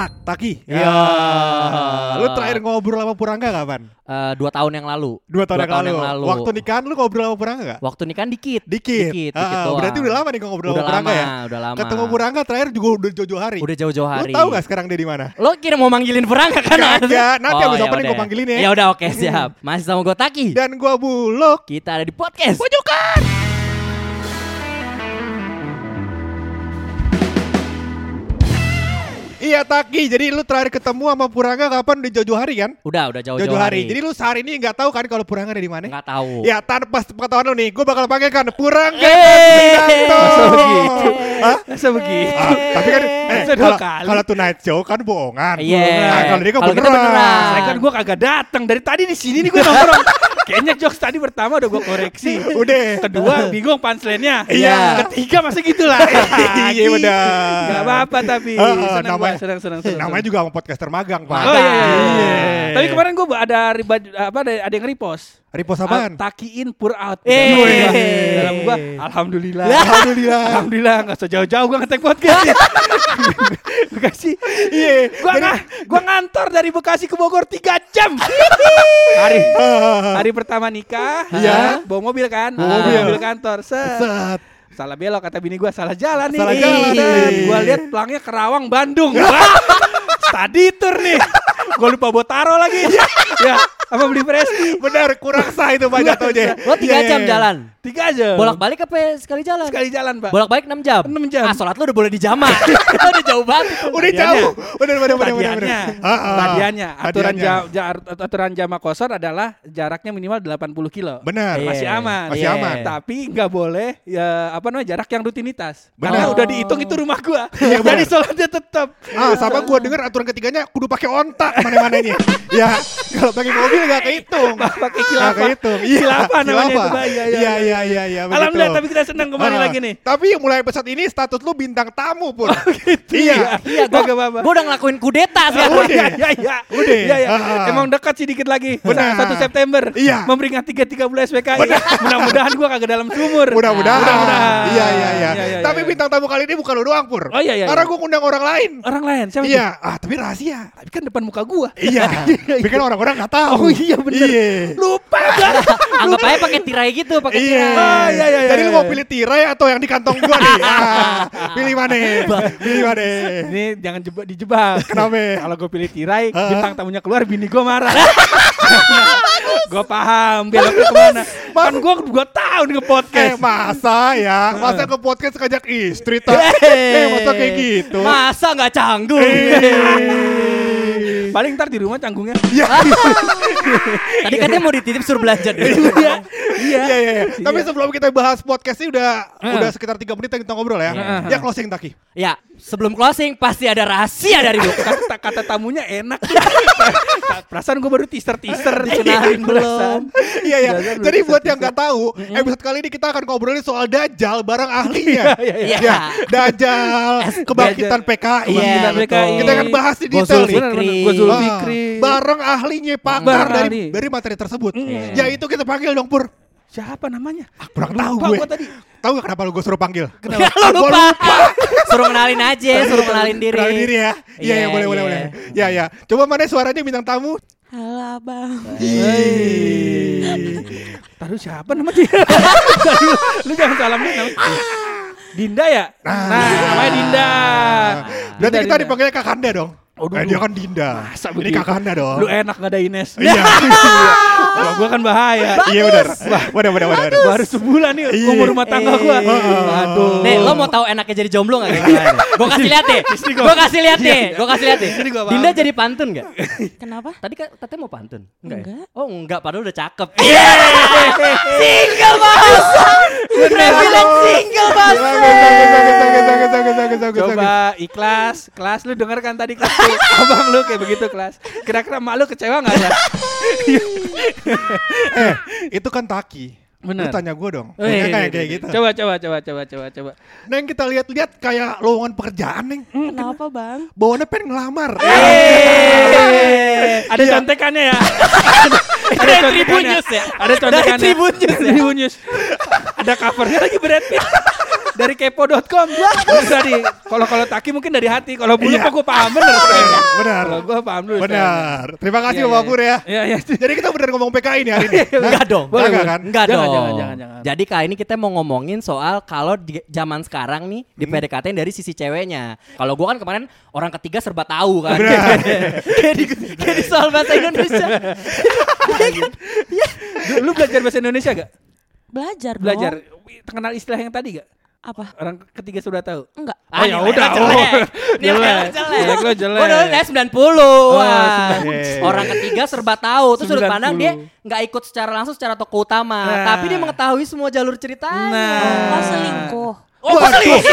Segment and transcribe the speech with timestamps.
[0.00, 0.64] Tak, Taki.
[0.64, 0.88] Iya.
[2.16, 3.84] Lu terakhir ngobrol sama Purangga kapan?
[4.08, 5.20] Eh, dua tahun yang lalu.
[5.28, 6.24] Dua tahun, yang, lalu.
[6.24, 7.78] Waktu Waktu nikahan lu ngobrol sama Purangga gak?
[7.84, 8.62] Waktu nikahan dikit.
[8.64, 9.12] Dikit.
[9.12, 9.76] Dikit, Ah, dikit ah, doang.
[9.76, 11.26] berarti udah lama nih ngobrol Udah sama Purangga lama, ya?
[11.44, 11.76] udah lama.
[11.76, 13.58] Ketemu Purangga terakhir juga udah jauh-jauh hari.
[13.60, 14.32] Udah jauh-jauh hari.
[14.32, 15.26] Lu tahu gak sekarang dia di mana?
[15.36, 16.78] Lo kira mau manggilin Purangga kan?
[16.80, 18.12] Kagak, nanti abis ya opening udah.
[18.16, 18.58] gua panggilin ya.
[18.64, 19.48] Ya udah oke siap.
[19.60, 20.46] Masih sama gue Taki.
[20.56, 21.68] Dan gua Bulog.
[21.68, 22.56] Kita ada di podcast.
[22.56, 23.29] Pojokan.
[29.40, 32.76] Iya Taki, jadi lu terakhir ketemu sama Purangga kapan di jauh-jauh hari kan?
[32.84, 33.80] Udah, udah jauh-jauh Jauh-jauh hari.
[33.80, 33.88] hari.
[33.88, 35.88] Jadi lu sehari ini nggak tahu kan kalau Purangga ada di mana?
[35.88, 36.44] nggak tahu.
[36.44, 41.08] Ya tanpa pengetahuan lu nih, gue bakal panggil kan Purangga Eh, masa begitu?
[41.40, 41.56] Hah?
[41.64, 42.36] Masa begitu?
[42.36, 45.56] Ah, tapi kan eh, kalau kalau Tonight Show kan bohongan.
[45.56, 45.88] Iya.
[46.04, 46.92] Nah, kalau dia kan beneran.
[46.92, 47.40] beneran.
[47.48, 50.04] Saya kan gue kagak datang dari tadi di sini nih gue nongkrong.
[50.50, 52.42] Kayaknya jokes tadi pertama udah gue koreksi.
[52.52, 52.98] Udah.
[53.00, 54.44] Kedua bingung punchline-nya.
[54.50, 55.06] Iya.
[55.06, 56.02] Ketiga masih gitu lah.
[56.70, 57.66] Iya benar.
[57.66, 60.00] Gak apa-apa tapi ah, senang namanya- gua, senang senang senang.
[60.02, 61.40] Namanya juga sama podcaster magang, Pak.
[61.40, 62.00] Oh iya, iya, iya.
[62.10, 62.34] Iya.
[62.70, 65.42] Tapi kemarin gue ada riba, apa ada, ada yang repost.
[65.50, 66.14] Repost apaan?
[66.14, 67.18] Ah, Takiin pur out.
[67.24, 67.50] Eh.
[68.36, 69.66] Dalam gua- gua alhamdulillah.
[69.82, 70.42] Alhamdulillah.
[70.46, 72.46] Alhamdulillah nggak usah jauh-jauh gue ngetek podcast.
[73.92, 74.38] Bekasi.
[74.70, 75.10] Iya.
[75.18, 75.52] Gua nga,
[75.84, 77.58] gua ngantor dari Bekasi ke Bogor 3
[77.90, 78.14] jam.
[79.20, 79.38] hari
[80.14, 81.82] hari pertama nikah, Iya.
[81.82, 83.18] bawa mobil kan, Bawa mobil.
[83.18, 83.58] kantor.
[83.60, 83.98] Set.
[83.98, 84.40] Set.
[84.80, 86.40] Salah belok kata bini gua salah jalan nih.
[86.40, 87.44] Salah jalan nih.
[87.44, 89.12] Gua lihat pelangnya Kerawang Bandung.
[90.30, 91.18] Study tour nih.
[91.74, 92.86] Gua lupa bawa taro lagi.
[93.40, 93.56] ya,
[93.88, 94.78] apa beli presti?
[94.78, 96.54] Benar, kurang sah itu Pak jatuhnya.
[96.62, 97.28] Lo tiga Iya, jam iya.
[97.28, 97.56] jalan.
[97.80, 98.36] Tiga aja.
[98.36, 99.64] Bolak-balik apa sekali jalan?
[99.72, 100.28] sekali jalan, Pak.
[100.28, 101.00] Bolak-balik 6 jam.
[101.00, 101.48] 6 jam.
[101.48, 102.52] Ah, sholat lu udah boleh dijamah.
[103.16, 103.66] udah jauh banget.
[103.88, 104.48] Udah jauh.
[104.76, 105.56] Benar benar benar benar.
[105.56, 105.80] Tadiannya.
[106.04, 106.36] Ah, ah.
[106.36, 107.58] tadiannya aturan jam
[108.20, 111.24] aturan jama kosor adalah jaraknya minimal 80 kilo.
[111.24, 111.56] Benar.
[111.56, 111.68] Iya.
[111.72, 112.26] Masih aman.
[112.36, 112.60] Masih Iya.
[112.60, 112.76] aman.
[112.84, 115.88] Tapi nggak boleh ya apa namanya jarak yang rutinitas.
[115.96, 116.04] Benar.
[116.12, 117.48] Karena udah dihitung itu rumah gua.
[117.56, 117.96] Iya, benar.
[117.96, 118.88] Jadi sholatnya tetap.
[119.16, 122.16] Ah, sama gua denger aturan ketiganya kudu pakai ontak mana-mananya.
[122.58, 122.68] ya,
[123.12, 124.54] kalau pakai mobil nggak kehitung.
[124.56, 125.38] Pakai Nggak kilafah.
[125.40, 125.80] kehitung.
[125.80, 126.90] Iya, Kilafah namanya itu, kilafah.
[126.90, 127.04] Pak.
[127.04, 128.36] Iya, iya, Iya, iya, begitu.
[128.36, 129.94] Alhamdulillah tapi kita senang kembali Ah, lagi nih.
[129.98, 132.48] Tapi mulai episode ini status lu bintang tamu pun.
[133.10, 134.38] Iya, Iya, gua, Kagak apa-apa.
[134.40, 135.76] gua udah ngelakuin kudeta sekarang.
[135.76, 135.88] Udah.
[135.90, 136.56] Iya, iya, iya.
[136.68, 136.96] Udah.
[136.96, 137.28] Iya, iya.
[137.30, 137.66] Ah.
[137.66, 138.78] Emang dekat sih dikit lagi.
[138.80, 139.18] Benar.
[139.18, 139.82] Satu September.
[139.92, 140.24] Iya.
[140.24, 141.58] Memperingati 330 SPKI.
[142.00, 143.48] Mudah-mudahan gua kagak dalam sumur.
[143.50, 144.00] Mudah-mudahan.
[144.00, 144.62] Mudah-mudahan.
[144.70, 145.58] Iya, iya, iya.
[145.60, 147.28] Tapi bintang tamu kali ini bukan lu doang, Pur.
[147.28, 148.70] Oh, iya, iya, Karena gua ngundang orang lain.
[148.80, 150.74] Orang lain siapa Iya, ah tapi rahasia.
[150.74, 151.70] Tapi kan depan muka gua.
[151.78, 152.26] Iya.
[152.26, 153.54] Tapi kan orang-orang nggak tahu.
[153.62, 154.26] Oh iya bener.
[154.26, 154.74] Iya.
[154.74, 155.22] Lupa?
[156.02, 157.62] Anggap aja pakai tirai gitu, pakai Iya.
[157.62, 157.78] tirai.
[157.78, 158.90] Oh, iya, iya, Jadi iya, lu mau iya.
[158.90, 160.58] pilih tirai atau yang di kantong gua nih?
[160.70, 161.94] Ah, pilih mana?
[162.58, 163.06] Pilih mana?
[163.54, 164.82] Ini jangan jebak dijebak.
[164.90, 165.46] Kenapa?
[165.46, 166.50] Kalau gue pilih tirai, Hah?
[166.50, 167.94] bintang tamunya keluar, bini gue marah.
[169.68, 171.22] Gue paham beloknya ke mana.
[171.60, 173.36] Kan gue gue tahu nih Eh nge-podcast.
[173.36, 174.42] masa ya?
[174.56, 176.40] Masa ke podcast ngajak istri tak?
[176.64, 177.98] Eh masa kayak gitu?
[178.00, 179.20] Masa nggak canggung?
[181.30, 181.34] Eh.
[181.34, 182.34] Paling ntar di rumah canggungnya.
[182.50, 182.66] Iya.
[184.26, 185.94] Tadi katanya mau dititip suruh belanja dulu.
[186.02, 186.14] Iya.
[186.60, 187.24] Iya iya iya.
[187.38, 190.92] Tapi sebelum kita bahas podcast ini udah udah sekitar 3 menit yang kita ngobrol ya.
[191.30, 191.94] Ya closing Taki.
[192.10, 194.66] ya, sebelum closing pasti ada rahasia dari lu.
[194.66, 196.18] kata, kata tamunya enak.
[197.50, 200.00] Perasaan gue baru teaser-teaser Dikenalin belasan.
[200.42, 200.72] Iya iya.
[200.98, 204.66] Jadi belum buat yang nggak tahu, episode kali ini kita akan ngobrolin soal Dajjal bareng
[204.66, 205.38] ahlinya.
[205.38, 205.78] Iya, iya, iya.
[205.78, 205.96] Ya,
[206.26, 207.12] Dajjal
[207.46, 208.54] kebangkitan PKI.
[208.58, 208.90] Iya.
[209.06, 211.06] Kita akan bahas di detail nih.
[211.20, 211.22] Fikri.
[211.22, 211.82] Gue Zul Ah, Fikri.
[211.98, 213.82] bareng ahlinya pakar Bareng dari ahli.
[213.90, 214.72] dari materi tersebut.
[214.72, 215.12] Mm.
[215.14, 216.28] Yaitu kita panggil dong Pur.
[216.66, 217.50] Siapa namanya?
[217.70, 218.46] Kurang tahu Lupa gue.
[218.48, 218.64] tadi.
[219.00, 220.06] Tahu gak kenapa lu gue suruh panggil?
[220.22, 220.36] Lu
[220.76, 221.10] lupa.
[221.86, 223.56] suruh kenalin aja, suruh kenalin diri.
[223.56, 224.12] Kenalin diri ya.
[224.36, 225.08] Iya iya Iya, boleh boleh iya.
[225.08, 225.22] boleh.
[225.50, 225.84] Ya ya.
[226.04, 227.34] Coba mana suaranya bintang tamu?
[227.70, 228.50] Halo, Bang.
[231.16, 232.08] Taruh siapa nama dia?
[233.46, 234.30] Lu jangan salah nih nama.
[235.30, 235.84] Dinda ya?
[236.02, 236.26] Nah,
[236.66, 237.28] namanya Dinda.
[238.36, 238.82] Berarti Dinda, kita Dinda.
[238.82, 239.70] dipanggilnya Kakanda dong.
[240.00, 240.26] Oh, Eh, dulu.
[240.26, 240.90] dia kan Dinda.
[241.06, 241.56] Masa Ini begitu?
[241.60, 242.16] Kakanda dong.
[242.16, 243.10] Lu enak gak ada Ines?
[243.14, 243.36] Iya.
[244.50, 245.60] Kalau gua kan bahaya.
[245.68, 246.06] Iya benar.
[246.50, 247.10] Benar benar benar.
[247.12, 248.28] Baru sebulan nih Iya.
[248.32, 249.20] umur rumah tangga gua.
[249.20, 250.20] Aduh.
[250.20, 251.70] Nih, lo mau tahu enaknya jadi jomblo gak?
[252.34, 253.00] Gue kasih lihat deh.
[253.30, 254.22] Gue kasih lihat nih.
[254.34, 255.32] Gue kasih lihat gua paham.
[255.32, 256.26] Dinda jadi pantun gak?
[256.76, 257.10] Kenapa?
[257.14, 258.22] Tadi kan katanya mau pantun.
[258.40, 258.58] Enggak.
[258.58, 258.64] ya?
[258.64, 258.86] Enggak.
[258.92, 260.08] Oh enggak, padahal udah cakep.
[261.60, 262.66] single bos.
[263.30, 264.70] Udah bilang single
[267.08, 267.32] bos.
[267.32, 269.96] Coba ikhlas, kelas lu denger kan tadi kelas tuh.
[270.20, 271.40] Abang lu kayak begitu kelas.
[271.64, 272.96] Kira-kira mak lu kecewa gak kelas?
[275.10, 275.34] Eh,
[275.80, 276.60] itu kan Taki.
[276.80, 277.08] Bener.
[277.08, 277.76] Lu tanya gue dong.
[277.76, 278.54] Oh, Punya iya, kayak iya, kayak iya.
[278.56, 278.64] gitu.
[278.72, 280.12] Coba coba coba coba coba coba.
[280.48, 282.82] Neng kita lihat-lihat kayak lowongan pekerjaan neng.
[282.88, 283.80] Kenapa bang?
[283.92, 284.96] Bawaannya pengen ngelamar.
[285.00, 287.98] Eh, ada contekannya ya.
[289.16, 290.22] ada Tribun News ya?
[290.36, 290.90] Ada contekannya.
[290.90, 291.72] Dari Tribun News ya?
[291.72, 292.14] Tribun News.
[293.00, 294.24] Ada covernya lagi Brad Pitt.
[294.90, 296.76] Dari kepo.com bisa di
[297.08, 298.84] kalau kalau Taki mungkin dari hati kalau bulu Iya.
[298.84, 300.04] kok gue paham bener sekarang.
[300.20, 300.44] Benar.
[300.44, 301.32] kalau gue paham dulu sekarang.
[301.32, 301.84] Benar.
[301.96, 302.96] Terima kasih Bapak iya, Pur ya.
[303.08, 303.38] Iya iya.
[303.40, 304.98] Jadi kita benar ngomong PKI nih hari ini.
[305.24, 305.66] Enggak dong.
[305.72, 306.20] Boleh enggak kan?
[306.20, 306.60] Enggak dong.
[306.68, 307.40] jangan, jangan, jangan.
[307.40, 311.72] Jadi kali ini kita mau ngomongin soal kalau di zaman sekarang nih di PDKT dari
[311.72, 312.60] sisi ceweknya.
[312.76, 315.00] Kalau gua kan kemarin orang ketiga serba tahu kan.
[315.00, 315.40] Benar.
[315.96, 316.24] kayak di,
[316.60, 317.86] kayak di soal bahasa Indonesia.
[318.80, 319.34] Lu-
[320.40, 321.50] Lu belajar bahasa Indonesia gak?
[322.06, 322.64] Belajar dong.
[322.64, 322.92] Belajar.
[323.42, 324.48] Kenal istilah yang tadi gak?
[324.80, 325.12] Apa?
[325.14, 326.24] Orang ketiga sudah tahu.
[326.34, 326.56] Enggak.
[326.70, 327.52] Oh, ya udah, jelek.
[327.52, 327.84] oh.
[328.16, 328.66] Jelek.
[328.72, 328.96] jelek.
[328.96, 329.60] Jelek lo jelek.
[329.60, 330.96] Dulu nilai 90.
[330.96, 331.48] Wah.
[331.60, 332.00] 90.
[332.00, 333.28] Orang ketiga serba tahu.
[333.36, 333.68] Terus sudut 90.
[333.68, 336.46] pandang dia nggak ikut secara langsung secara tokoh utama, Nah.
[336.48, 338.32] tapi dia mengetahui semua jalur ceritanya.
[338.32, 338.88] Nah.
[338.90, 339.74] Oh selingkuh.
[340.00, 340.64] Oh, selingkuh.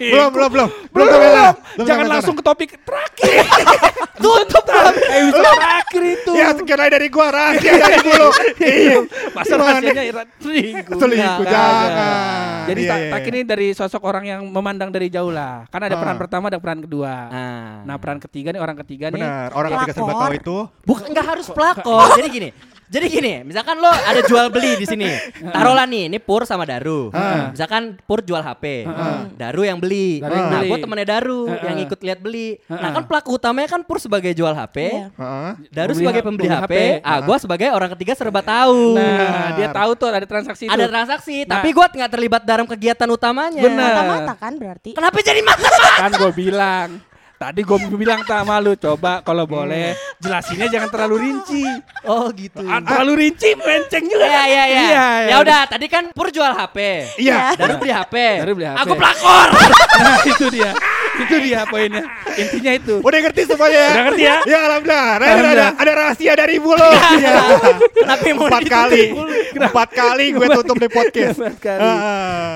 [0.12, 0.68] Belum, belum, belum.
[0.92, 1.52] Belum, sampai sana.
[1.80, 3.44] Jangan langsung ke topik terakhir.
[4.20, 6.32] Tutup episode terakhir itu.
[6.36, 8.28] Ya, sekian aja dari gua rahasia dari dulu.
[8.60, 8.96] Iya.
[9.32, 9.80] Masa Gimana?
[9.80, 10.96] rahasianya selingkuh.
[11.00, 12.60] Selingkuh, Nggak, jangan.
[12.68, 15.64] Jadi Iya, tak iya, ini dari sosok orang yang memandang dari jauh lah.
[15.72, 16.00] Kan ada Ah.
[16.04, 17.12] peran pertama, ada peran kedua.
[17.32, 17.68] Nah.
[17.88, 19.24] Nah, peran ketiga nih orang ketiga nih.
[19.24, 19.48] Benar.
[19.56, 20.56] Orang ketiga serba tahu itu.
[20.84, 22.08] Bukan nggak harus pelakor.
[22.20, 22.50] Jadi gini.
[22.90, 25.06] Jadi gini, misalkan lo ada jual beli di sini.
[25.46, 27.14] Taruhlah nih, ini Pur sama Daru.
[27.14, 27.54] Ah.
[27.54, 28.82] Misalkan Pur jual HP.
[29.38, 30.18] Daru yang beli.
[30.18, 32.58] Daru yang nah, gue temennya Daru yang ikut lihat beli.
[32.66, 34.76] Nah, kan pelaku utamanya kan Pur sebagai jual HP.
[34.90, 35.06] Iya.
[35.14, 35.50] Heeh.
[35.70, 36.74] Daru Pembeli sebagai pembeli HP, HP.
[37.06, 38.98] ah gue sebagai orang ketiga serba tahu.
[38.98, 40.74] Nah, dia tahu tuh ada transaksi itu.
[40.74, 41.62] ada transaksi, Nah.
[41.62, 43.62] tapi gue nggak terlibat dalam kegiatan utamanya.
[43.62, 43.86] Bener.
[43.86, 44.90] Mata-mata kan berarti.
[44.98, 45.70] Kenapa jadi mata?
[45.94, 46.88] kan gue bilang.
[47.40, 51.64] Tadi gue bilang sama lu, coba kalau boleh jelasinnya jangan terlalu rinci.
[52.04, 52.60] Oh gitu.
[52.68, 54.28] Ah, terlalu rinci melenceng juga.
[54.28, 54.82] Iya iya iya.
[54.84, 57.08] Iya, Ya udah, tadi kan Pur jual HP.
[57.16, 57.56] Iya.
[57.56, 58.44] Daru beli HP.
[58.44, 58.80] Daru beli HP.
[58.84, 59.48] Aku pelakor.
[60.00, 60.72] Nah, itu dia.
[61.20, 62.04] Itu dia poinnya.
[62.32, 62.94] Intinya itu.
[63.00, 63.90] Udah ngerti semuanya ya?
[63.90, 64.36] Udah ngerti ya?
[64.44, 65.00] Ya alhamdulillah.
[65.00, 65.70] Nah, ada, Alhamdulillah.
[65.76, 66.88] ada rahasia dari bulu.
[67.12, 67.34] Iya.
[67.92, 69.02] Kenapa mau Empat kali.
[69.52, 71.36] Empat kali gue tutup di podcast.
[71.36, 71.80] Empat kali.
[71.82, 71.98] Ah,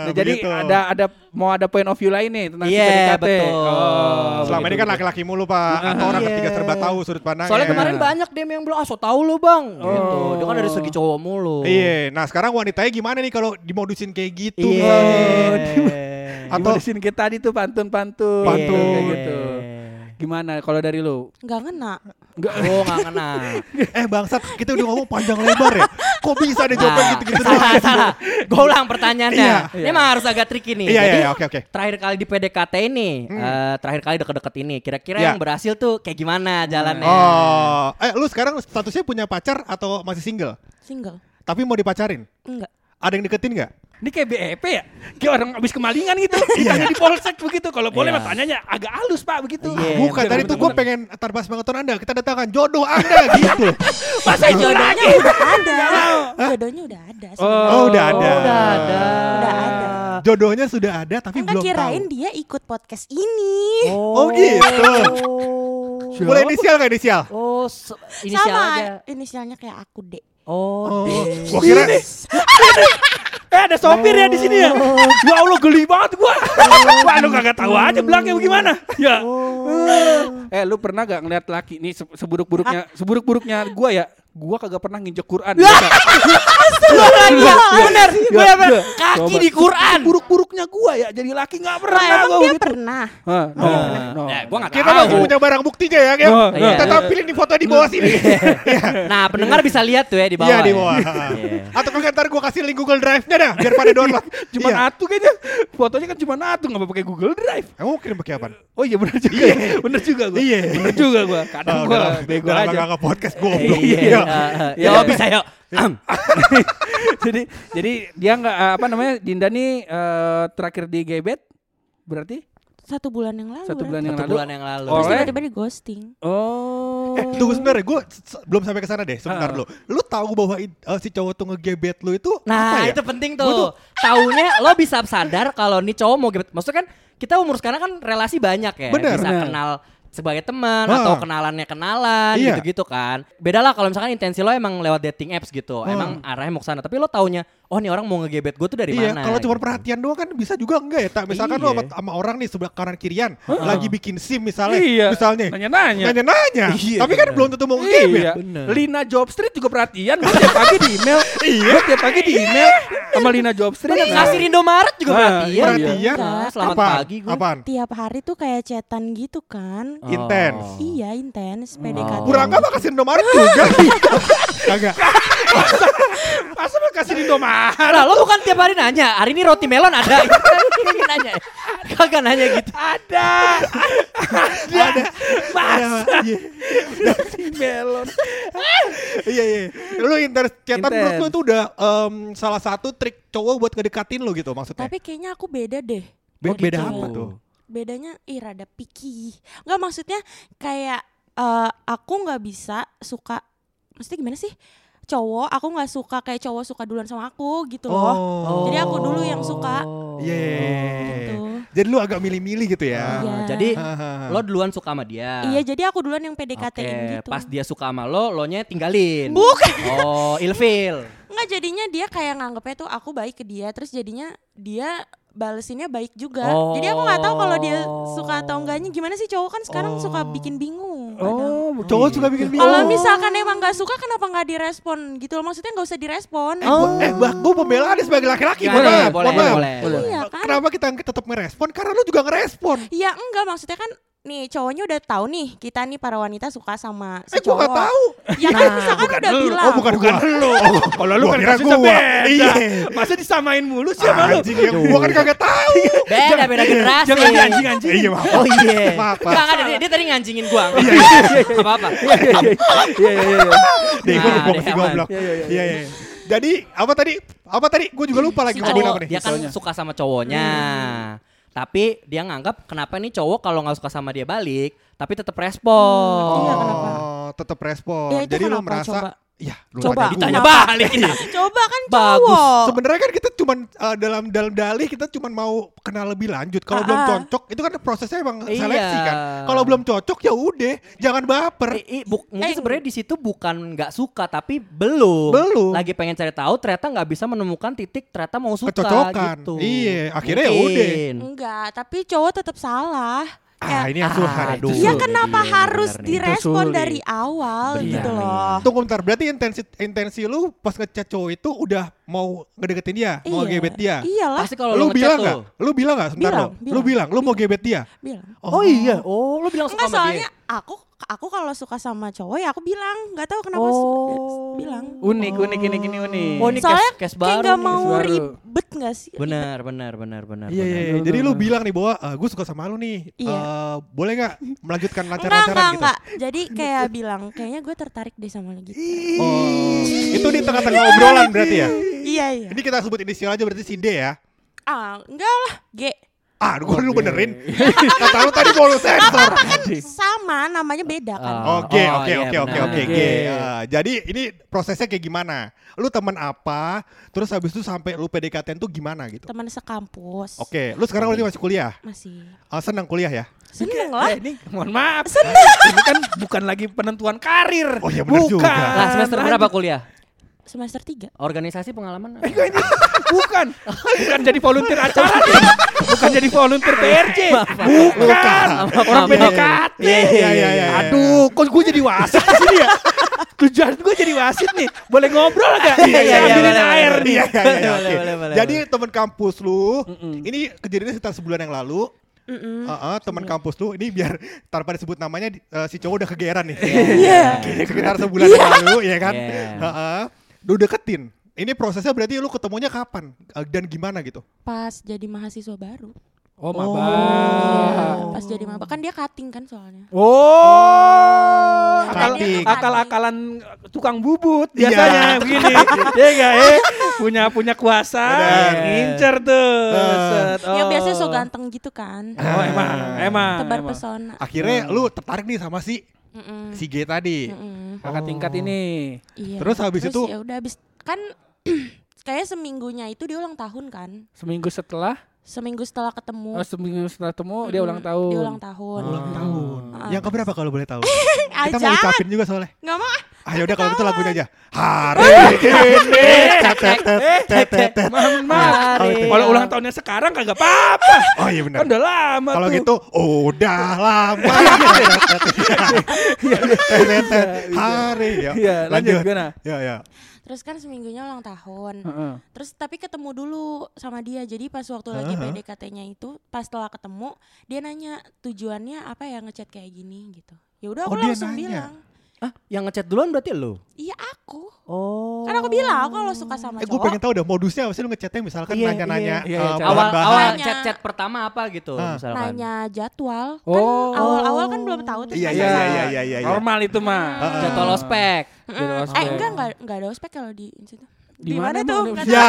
[0.05, 0.49] Nah, jadi begitu.
[0.49, 3.25] ada ada mau ada point of view lain nih tentang si Iya, PDKT.
[3.25, 3.53] betul.
[3.57, 6.29] Oh, Selama ini kan laki-laki mulu pak Atau orang Iya.
[6.31, 9.37] ketiga serba tahu sudut pandangnya Soalnya kemarin banyak dem yang bilang, ah so tau lu
[9.37, 9.65] bang.
[9.77, 10.19] Gitu.
[10.37, 11.59] Dia kan dari segi cowok mulu.
[11.63, 14.79] Iya Nah sekarang wanitanya gimana nih kalau dimodusin kayak gitu Iya.
[14.79, 16.14] misalnya?
[16.57, 18.45] Atau sini kita tadi tuh pantun-pantun.
[18.45, 18.87] Pantun.
[18.91, 19.39] Kayak gitu.
[20.15, 21.29] Gimana kalau dari lu?
[21.43, 21.95] Enggak ngena.
[22.39, 23.29] Oh nggak kena.
[23.99, 25.87] Eh bangsat kita udah ngomong panjang lebar ya
[26.19, 27.83] Kok bisa deh jawaban Nah, gitu-gitu salah, doang?
[27.83, 28.13] salah.
[28.47, 29.45] Gue ulang pertanyaannya.
[29.45, 29.59] Iya.
[29.75, 30.87] Ini emang harus agak tricky nih.
[30.89, 34.55] Iya Jadi, iya iya, oke oke terakhir kali di PDKT ini, eh, terakhir kali deket-deket
[34.57, 35.27] ini, kira-kira Iya.
[35.31, 37.07] yang berhasil tuh kayak gimana jalannya?
[37.07, 40.55] Oh Eh lu sekarang statusnya punya pacar atau masih single?
[40.81, 41.19] Single.
[41.43, 42.25] Tapi mau dipacarin?
[42.43, 42.71] Enggak.
[42.97, 43.71] Ada yang deketin gak?
[43.97, 44.83] Ini kayak BEP ya?
[45.15, 46.37] Kayak orang habis kemalingan gitu.
[46.59, 47.69] Ditanya di polsek begitu.
[47.69, 48.17] Kalau boleh Iya.
[48.17, 49.71] mah tanyanya agak halus pak begitu.
[49.71, 53.19] Iya, Bukan, bener, tadi bener, tuh gue pengen tanpa sepengetahuan anda Kita datangkan jodoh anda
[53.35, 53.69] gitu
[54.23, 55.09] Masa itu lagi?
[55.17, 55.77] udah ada.
[56.37, 57.29] Jodohnya udah ada.
[57.33, 57.71] sebenarnya.
[57.71, 59.01] Oh udah ada Oh, udah ada.
[59.35, 59.89] Udah ada.
[60.21, 63.89] Jodohnya sudah ada tapi Enggak belum kirain tahu dia ikut podcast ini.
[63.89, 64.61] Oh gitu
[65.25, 66.13] Oh.
[66.15, 67.23] Boleh inisial gak inisial?
[67.29, 67.67] Oh,
[68.23, 68.93] inisial Sama aja.
[69.05, 70.23] inisialnya kayak aku, Dek.
[70.45, 71.83] Oh, Oh, gua kira
[73.49, 74.75] Eh ada sopir ya di sini ya.
[75.23, 76.35] Ya Allah geli banget gua.
[77.07, 78.73] Wah lu kagak tahu aja belakangnya bagaimana.
[78.99, 79.23] Ya.
[80.51, 84.05] Eh lu pernah gak ngeliat laki nih se- seburuk-buruknya seburuk-buruknya gua ya?
[84.35, 85.55] Gua kagak pernah nginjek Quran.
[85.55, 85.71] Iya,
[86.91, 88.59] bener, bener, bener.
[88.59, 88.67] Coba.
[88.99, 89.99] Kaki di Quran.
[90.03, 92.61] Buruk-buruknya gua ya jadi laki nggak pernah emang gua dia gitu.
[92.61, 93.05] pernah.
[93.55, 93.71] No,
[94.13, 94.23] no.
[94.27, 94.99] Ya, gua nggak Kita tahu.
[95.01, 96.29] masih punya barang buktinya ya, ya.
[96.29, 96.71] Oh, iya.
[96.75, 98.11] Kita tampilin di foto di bawah sini.
[99.05, 100.51] Nah, pendengar bisa lihat tuh ya di bawah.
[100.51, 100.97] Iya di bawah.
[101.35, 101.71] Iya.
[101.73, 104.25] Atau kalau ntar gue kasih link Google Drive-nya dah, biar pada download.
[104.55, 104.91] Cuma Iya.
[104.91, 105.33] atu kayaknya.
[105.71, 107.67] Fotonya kan cuma atu nggak pakai Google Drive.
[107.75, 108.47] Emang mau kirim pakai apa?
[108.75, 109.45] Oh iya benar juga.
[109.45, 109.57] ya.
[109.79, 110.39] Benar juga gua.
[110.41, 110.59] Iya.
[110.73, 111.43] Benar juga gua.
[111.47, 112.71] Kadang Oh, gua bego aja.
[112.71, 113.79] nggak nge-podcast goblok.
[113.79, 114.69] Iya, Iya.
[114.75, 114.91] iya.
[114.91, 115.45] Ya, bisa yuk.
[115.75, 115.93] Am.
[117.25, 121.41] jadi jadi dia nggak eh, apa namanya Dinda nih eh, terakhir di gebet
[122.05, 122.45] berarti
[122.81, 123.65] Satu bulan yang lalu.
[123.65, 124.33] satu bulan yang Satu lalu.
[124.37, 124.89] bulan yang lalu.
[124.93, 126.01] Terus tiba-tiba di ghosting.
[126.21, 127.17] Oh.
[127.17, 127.99] Eh, tunggu sebentar ya, gue
[128.45, 129.17] belum sampai ke sana deh.
[129.17, 129.57] Sebentar Ah.
[129.57, 129.65] lu.
[129.89, 130.69] Lu tahu bahwa eh,
[131.01, 132.93] si cowok tuh ngegebet lu itu Nah, apa ya?
[132.93, 133.71] itu penting Gua tuh- tuh.
[133.97, 136.53] Taunya lo bisa sadar kalau nih cowok mau gebet.
[136.53, 138.91] Maksudnya kan kita umur sekarang kan relasi banyak ya.
[138.93, 139.17] Bener.
[139.17, 139.43] bisa Bener.
[139.43, 139.71] kenal
[140.15, 141.03] sebagai teman Ah.
[141.03, 142.55] atau kenalannya kenalan Iya.
[142.55, 143.27] gitu-gitu kan.
[143.37, 145.83] Beda lah kalau misalkan intensi lo emang lewat dating apps gitu.
[145.83, 145.91] Ah.
[145.91, 146.79] Emang arahnya mau ke sana.
[146.79, 149.25] Tapi lo taunya, oh nih orang mau ngegebet gue tuh dari Iya, mana.
[149.25, 149.63] kalau cuma gitu.
[149.63, 151.11] perhatian doang kan bisa juga enggak ya?
[151.11, 151.67] Tak, misalkan Iya.
[151.67, 155.07] sama, sama orang nih sebelah kanan kirian lagi bikin SIM misalnya, Iya.
[155.11, 155.49] misalnya.
[155.51, 156.05] Nanya-nanya.
[156.09, 156.67] Nanya-nanya.
[156.85, 157.35] Iya, Tapi kan bener.
[157.35, 158.21] belum tentu mau ngegebet.
[158.21, 158.33] Iya.
[158.37, 158.65] Bener.
[158.71, 160.17] Lina Job Street juga perhatian.
[160.17, 161.21] Gue tiap pagi di email.
[161.45, 161.65] Iya.
[161.67, 162.71] Gue tiap pagi di email
[163.11, 163.93] sama Lina Job Street.
[163.93, 165.65] Bener, kasir Indomaret juga Ah, perhatian.
[165.67, 166.17] Perhatian.
[166.17, 166.95] Nah, selamat Apaan?
[166.95, 167.33] pagi gue.
[167.33, 167.59] Apaan?
[167.65, 169.87] Tiap hari tuh kayak chatan gitu kan.
[169.99, 170.11] Oh.
[170.11, 170.65] Intens.
[170.79, 172.23] Iya intens PDKT.
[172.23, 173.65] Kurang apa kasih Indomaret juga?
[174.69, 174.95] Kagak.
[176.55, 177.54] Masa lu kasih Indomaret?
[177.77, 180.21] Lah lo bukan tiap hari nanya, hari ini roti melon ada.
[180.85, 181.33] Kagak nanya.
[181.33, 181.37] ya?
[181.95, 182.71] Kagak nanya gitu.
[182.73, 183.31] Ada.
[184.69, 185.03] Ada.
[185.51, 185.99] Masa?
[186.21, 186.39] Iya.
[187.55, 188.07] Melon.
[189.25, 189.61] Iya iya.
[189.97, 194.33] Lu intens chatan menurut lu itu udah em, salah satu trik cowok buat ngedekatin lu
[194.33, 194.85] gitu maksudnya.
[194.85, 196.05] Tapi kayaknya aku beda deh.
[196.39, 196.91] Be- Oh, beda gitu.
[196.91, 197.29] apa tuh?
[197.65, 199.33] Bedanya ih rada picky.
[199.65, 200.19] Enggak maksudnya
[200.57, 201.01] kayak
[201.35, 203.41] eh, aku nggak bisa suka
[203.95, 204.53] maksudnya gimana sih?
[205.05, 208.69] Cowok aku nggak suka kayak cowok suka duluan sama aku gitu loh.
[208.69, 209.85] Jadi aku dulu yang suka.
[210.21, 210.35] Iya.
[210.35, 211.17] iya, iya, iya.
[211.21, 211.35] Gitu.
[211.75, 213.21] Jadi lu agak milih-milih gitu ya.
[213.21, 213.35] Iya.
[213.51, 214.31] Jadi Hahaha.
[214.31, 215.43] lo duluan suka sama dia.
[215.51, 217.29] Iya, jadi aku duluan yang Oke, PDKT-in gitu.
[217.29, 219.35] pas dia suka sama lo, lo nya tinggalin.
[219.35, 219.75] Bukan.
[220.07, 221.03] Oh, ilfil.
[221.35, 225.03] Enggak jadinya dia kayak nganggepnya tuh aku baik ke dia terus jadinya dia
[225.35, 226.47] balesinnya baik juga.
[226.47, 226.73] Oh.
[226.73, 227.79] Jadi aku nggak tahu kalau dia
[228.15, 231.15] suka atau enggaknya gimana sih cowok kan sekarang suka bikin bingung.
[231.15, 231.75] kadang.
[231.75, 232.65] Oh, cowok suka bikin bingung.
[232.65, 236.55] Kalau misalkan emang nggak suka kenapa nggak direspon gitu loh maksudnya nggak usah direspon.
[236.57, 238.67] Eh, gua, eh bah, gua pembelaan sebagai laki-laki.
[238.67, 239.55] Mohon maaf, Boleh, mohon maaf.
[239.55, 240.01] boleh, boleh.
[240.05, 240.43] Iya kan?
[240.43, 241.69] Kenapa kita tetap ngerespon?
[241.71, 242.79] Karena lu juga ngerespon.
[242.89, 243.91] Iya enggak maksudnya kan
[244.25, 247.61] nih cowoknya udah tahu nih kita nih para wanita suka sama si Eh gua cowok.
[247.61, 248.03] gak tahu.
[248.41, 249.41] Ya kan misalkan udah lu.
[249.45, 249.65] bilang.
[249.65, 250.33] Oh bukan Bukan gua.
[250.33, 250.53] lu.
[250.97, 251.97] Kalau lu kan kasusnya gua.
[252.25, 252.53] Iya.
[252.91, 254.41] Masa disamain mulu sih sama lu?
[254.41, 255.81] Yang gua kan kagak tahu.
[256.05, 257.09] Beda, beda generasi.
[257.09, 257.91] Jangan dianjing-anjing.
[257.97, 258.27] Iya maaf.
[258.29, 258.93] Oh iya.
[258.93, 259.19] Maaf.
[259.19, 260.65] Enggak, enggak, dia, dia tadi nganjingin gua.
[260.77, 260.93] Iya,
[261.49, 261.89] Enggak apa-apa.
[261.89, 263.51] Iya iya iya iya.
[264.05, 265.09] Deh gua masih goblok.
[265.09, 265.47] Iya, iya, iya.
[265.49, 265.79] Iya iya.
[266.25, 267.13] Jadi apa tadi?
[267.45, 267.85] Apa tadi?
[267.93, 269.09] Gua juga lupa lagi Si ngomongin apa cowok nih.
[269.09, 270.47] dia kan suka sama cowoknya.
[271.55, 276.43] Tapi dia nganggap kenapa nih cowok kalau nggak suka sama dia balik, tapi tetap respon.
[276.43, 276.89] Iya, kenapa?
[276.99, 278.11] Oh, tetap respon.
[278.11, 279.11] Ya, Jadi lu merasa Coba.
[279.35, 280.07] Iya, lu Coba.
[280.07, 280.15] tanya.
[280.15, 281.11] Ditanya balik kita.
[281.37, 281.99] Coba kan Bagus.
[282.23, 282.65] cowok.
[282.71, 286.63] Sebenarnya kan kita cuman uh, dalam dalam dalih kita cuman mau kenal lebih lanjut.
[286.63, 288.63] Kalau belum cocok itu kan prosesnya emang Iya.
[288.63, 289.17] seleksi kan.
[289.45, 291.71] Kalau belum cocok ya udah, jangan baper.
[291.77, 295.35] Eh, eh, buk- mungkin Eh, sebenarnya di situ bukan nggak suka tapi belum.
[295.35, 295.71] Belum.
[295.75, 299.43] Lagi pengen cari tahu ternyata nggak bisa menemukan titik ternyata mau suka Kecocokan.
[299.43, 299.55] gitu.
[299.59, 300.87] Iya, akhirnya ya udah.
[301.21, 303.27] Enggak, tapi cowok tetap salah.
[303.67, 304.47] Ah, ini asuhan.
[304.55, 304.71] Aduh.
[304.71, 305.01] Ya Sulit.
[305.01, 306.07] kenapa Iya, harus benar nih.
[306.07, 308.55] direspon dari awal Benar gitu loh.
[308.61, 313.43] Tunggu bentar, berarti intensi intensi lu pas ngechat cowok itu udah mau ngedeketin dia, mau
[313.43, 313.51] Iya.
[313.51, 313.97] gebet dia.
[314.01, 315.37] Iyalah, Pasti kalau Lu lu bilang nggak?
[315.57, 316.11] Lu bilang nggak?
[316.11, 316.53] Sebentar Bilang, lo.
[316.53, 316.85] Lu bilang.
[316.85, 317.81] bilang, lu mau gebet dia.
[317.99, 318.25] bilang.
[318.41, 319.01] Oh, iya.
[319.01, 320.44] Oh, lu bilang suka Enggak sama soalnya dia.
[320.47, 320.75] Aku
[321.05, 324.55] aku kalau suka sama cowok ya aku bilang, nggak tahu kenapa Oh.
[324.55, 324.85] bilang.
[324.99, 326.37] Unik unik ini gini unik.
[326.39, 327.65] Oh, ini Soalnya case, case kayak baru nggak nih.
[327.67, 328.07] mau baru.
[328.07, 329.13] ribet nggak sih?
[329.15, 330.49] Benar, benar, benar, benar.
[330.49, 330.85] Iya, iya, benar.
[330.95, 331.03] iya.
[331.03, 333.13] Jadi lu bilang nih bahwa gue suka sama lu nih.
[333.17, 333.35] Iya.
[333.35, 335.77] Eh, boleh nggak melanjutkan Enggak, lancar-lancaran enggak, gitu?
[335.77, 335.99] enggak.
[336.19, 338.79] Jadi kayak bilang, kayaknya gue tertarik deh sama lo gitu.
[339.19, 341.69] Oh, itu di tengah-tengah obrolan berarti ya?
[342.05, 342.49] Iya, iya.
[342.49, 344.17] Ini kita sebut inisial aja berarti si D ya?
[344.63, 345.83] Ah, enggak lah, G.
[346.43, 347.41] Ah, gue dulu benerin.
[347.95, 349.29] Kata lu tadi mau lu sensor.
[349.81, 351.35] Sama, namanya beda kan.
[351.41, 351.45] Ah.
[351.63, 353.09] Oke, Oh, oke, iya, oke, oke, oke, Oke.
[353.31, 355.55] Ah, jadi ini prosesnya kayak gimana?
[355.79, 356.85] Lu teman apa?
[357.15, 359.25] Terus habis itu sampai lu PDKT tuh gimana gitu?
[359.25, 360.37] Teman sekampus.
[360.43, 361.73] Oke, lu sekarang berarti masih kuliah?
[361.81, 362.27] Masih.
[362.51, 363.25] Ah, senang kuliah ya?
[363.55, 364.11] Seneng lah.
[364.11, 365.07] Eh, ini mohon maaf.
[365.07, 367.79] Ini kan bukan lagi penentuan karir.
[367.79, 368.33] Oh, iya benar bukan.
[368.43, 368.51] juga.
[368.51, 369.81] Lah, semester berapa kuliah?
[370.45, 371.09] Semester 3.
[371.17, 372.21] Organisasi pengalaman.
[372.21, 372.29] apa?
[372.29, 372.61] Enggak ini
[373.09, 373.47] bukan.
[373.75, 375.43] Bukan jadi volunteer acara nih.
[375.89, 377.19] Bukan jadi volunteer PRJ.
[377.97, 378.49] Bukan.
[378.85, 379.07] Orang.
[379.09, 379.81] PDKT.
[379.81, 380.67] Iya, iya, iya, iya.
[380.85, 382.69] Aduh, kok gue jadi wasit di sini ya?
[383.35, 384.69] Tujuan gue jadi wasit nih.
[384.87, 385.77] Boleh ngobrol gak?
[385.85, 387.15] Iya, iya, Saya ambilin boleh, air nih.
[387.15, 389.83] Iya, iya, iya, Jadi teman kampus lu,
[390.23, 391.89] ini kejadiannya sekitar sebulan yang lalu.
[392.25, 392.65] Mm-mm.
[392.65, 394.17] Heeh, teman kampus lu ini biar
[394.49, 396.57] tanpa disebut namanya eh, si cowok udah kegeran nih.
[397.05, 397.45] Iya.
[397.69, 399.13] Sekitar sebulan yang lalu ya kan.
[399.13, 399.45] Iya.
[399.61, 400.24] Heeh.
[400.45, 401.09] Lu deketin.
[401.35, 404.23] Ini prosesnya berarti lu ketemunya kapan Eh, dan gimana gitu?
[404.43, 405.91] Pas jadi mahasiswa baru.
[406.35, 406.87] Oh, Iya, maba.
[408.11, 409.87] pas jadi maba kan dia cutting kan soalnya.
[409.89, 412.43] Oh, akal, Cutting.
[412.45, 413.17] akal-akalan
[413.71, 414.67] tukang bubut Iya.
[414.69, 415.55] biasanya begini.
[415.99, 416.59] ya enggak eh
[416.97, 418.55] punya punya kuasa, Benar.
[418.63, 419.55] ngincer tuh.
[419.71, 420.07] Ah.
[420.35, 420.41] Set.
[420.45, 421.11] Yang biasanya so Oh.
[421.13, 422.15] ganteng gitu kan.
[422.15, 422.71] Oh, emang,
[423.01, 423.37] emang.
[423.43, 423.71] Tebar emang.
[423.71, 424.13] pesona.
[424.19, 426.55] Akhirnya lu tertarik nih sama si Mm-mm.
[426.55, 427.29] si G tadi.
[427.29, 427.83] Mm-mm.
[427.83, 428.07] Kakak Oh.
[428.07, 428.61] tingkat ini.
[429.19, 429.39] Iya.
[429.43, 430.03] Terus habis itu?
[430.07, 430.97] ya udah habis kan
[432.07, 433.91] kayak seminggunya itu dia ulang tahun kan.
[434.15, 434.95] Seminggu setelah,
[435.25, 436.37] Seminggu setelah ketemu.
[436.37, 438.11] oh, seminggu setelah temu dia Mm-mm, ulang tahun.
[438.13, 438.81] Dia ulang tahun.
[438.85, 439.61] Ulang tahun.
[439.73, 439.89] Ah.
[439.89, 440.85] Yang keberapa kalau boleh tahu?
[441.33, 442.53] Ah, Kita mau ucapin juga soalnya.
[442.61, 442.85] Nggak mau.
[442.85, 443.01] ah.
[443.25, 444.25] Ah yaudah kalau gitu lagunya aja.
[444.53, 445.01] Hari
[445.41, 446.13] ini.
[449.09, 451.25] Kalau ulang tahunnya sekarang kagak apa-apa.
[451.25, 451.65] Oh iya Kan benar.
[451.65, 454.35] udah lama Kalau gitu udah lama.
[457.49, 458.33] Hari ya.
[458.37, 459.01] Iya, lanjut?
[459.41, 459.77] Ya ya.
[460.25, 461.85] Terus kan seminggunya ulang tahun.
[461.85, 462.13] Heeh.
[462.33, 464.25] Terus tapi ketemu dulu sama dia.
[464.25, 465.31] Jadi pas waktu lagi Heeh.
[465.37, 467.13] PDKT-nya itu, pas setelah ketemu,
[467.47, 470.35] dia nanya tujuannya apa ya ngechat kayak gini gitu.
[470.59, 471.49] Ya udah Oh, aku dia langsung nanya?
[471.49, 471.73] bilang,
[472.19, 473.61] Ah, yang ngechat duluan berarti lu?
[473.77, 473.94] iya.
[474.65, 475.21] Oh.
[475.23, 476.85] Kan aku bilang aku kalau suka sama Eh gue cowok.
[476.87, 479.61] pengen tahu dah modusnya apa sih lu ngechatnya misalkan Iya, nanya-nanya iya, iya, eh, iya,
[479.63, 480.07] awal bahan-bahan.
[480.09, 481.95] awal chat-chat pertama apa gitu Ah.
[481.95, 482.17] misalkan.
[482.33, 483.29] Nanya jadwal.
[483.43, 483.53] Oh.
[483.53, 485.15] Kan awal-awal kan belum tahu tuh.
[485.15, 485.61] Iya, nanya iya, jadwal.
[485.61, 486.27] iya, iya, iya, iya.
[486.27, 487.07] Normal itu mah.
[487.21, 487.41] Heeh.
[487.43, 488.23] Jadwal ospek.
[488.25, 488.57] Mm-mm.
[488.57, 489.05] Jadwal Eh ospek.
[489.07, 490.85] enggak enggak enggak ada ospek kalau di situ.
[491.25, 491.83] Di mana tuh?
[492.05, 492.29] Ya.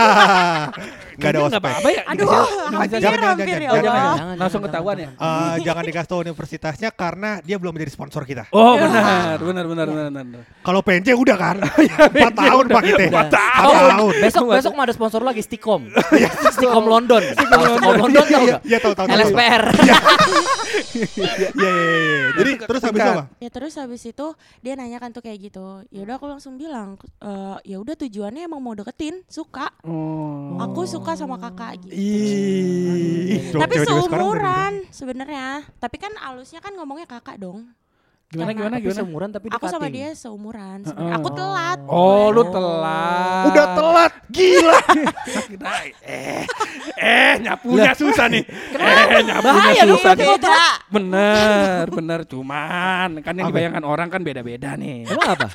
[0.71, 1.15] tahu.
[1.15, 1.59] Enggak ada ospek.
[1.63, 2.01] apa-apa ya.
[2.11, 4.35] Aduh, hampir jangan, jangan, hampir jangan, ya Oh, jangan, Allah.
[4.35, 5.09] Langsung ketahuan ya.
[5.15, 8.43] Eh, jangan dikasih tahu universitasnya karena dia belum menjadi sponsor kita.
[8.51, 10.43] Oh benar, benar, benar, benar, benar.
[10.59, 11.55] Kalau PNJ udah kan?
[12.19, 13.03] 4 tahun Pak kita.
[13.07, 13.23] Udah.
[13.31, 14.13] 4 Oh, tahun.
[14.19, 15.87] besok besok mau ada sponsor lagi Stikom.
[16.55, 17.23] Stikom London.
[17.23, 17.59] Stikom
[17.95, 18.59] London tau gak?
[18.63, 19.05] Iya tahu tahu.
[19.07, 19.15] tahu.
[19.15, 19.63] LSPR.
[19.75, 19.95] Iya
[21.15, 21.49] iya iya.
[21.55, 22.27] iya.
[22.35, 23.23] Jadi terus habis itu apa?
[23.39, 24.27] Ya terus habis itu
[24.59, 25.83] dia nanya kan tuh kayak gitu.
[25.89, 29.73] Ya udah aku langsung bilang, "Eh, ya udah tujuannya emang mau deketin, suka.
[29.81, 30.61] Oh.
[30.61, 31.97] Aku suka sama kakak gitu.
[31.97, 35.65] Ih, Tapi seumuran sebenarnya.
[35.81, 37.65] Tapi kan alusnya kan ngomongnya kakak dong.
[38.25, 38.97] Gimana, Karena gimana, gimana?
[38.97, 40.81] seumuran tapi Aku sama dia seumuran.
[40.81, 40.89] Heeh.
[40.89, 41.17] sebenarnya.
[41.17, 41.79] Aku telat.
[41.85, 42.47] Oh, lu Oh.
[42.49, 43.45] telat.
[43.49, 44.79] Udah telat, gila.
[46.05, 46.45] Eh,
[46.97, 48.43] eh, nyapunya susah nih.
[48.45, 50.27] Eh, nyapunya Bahaya susah nih.
[50.89, 52.19] Bener, bener.
[52.25, 55.05] Cuman kan yang dibayangkan orang kan beda-beda nih.
[55.05, 55.47] Emang apa?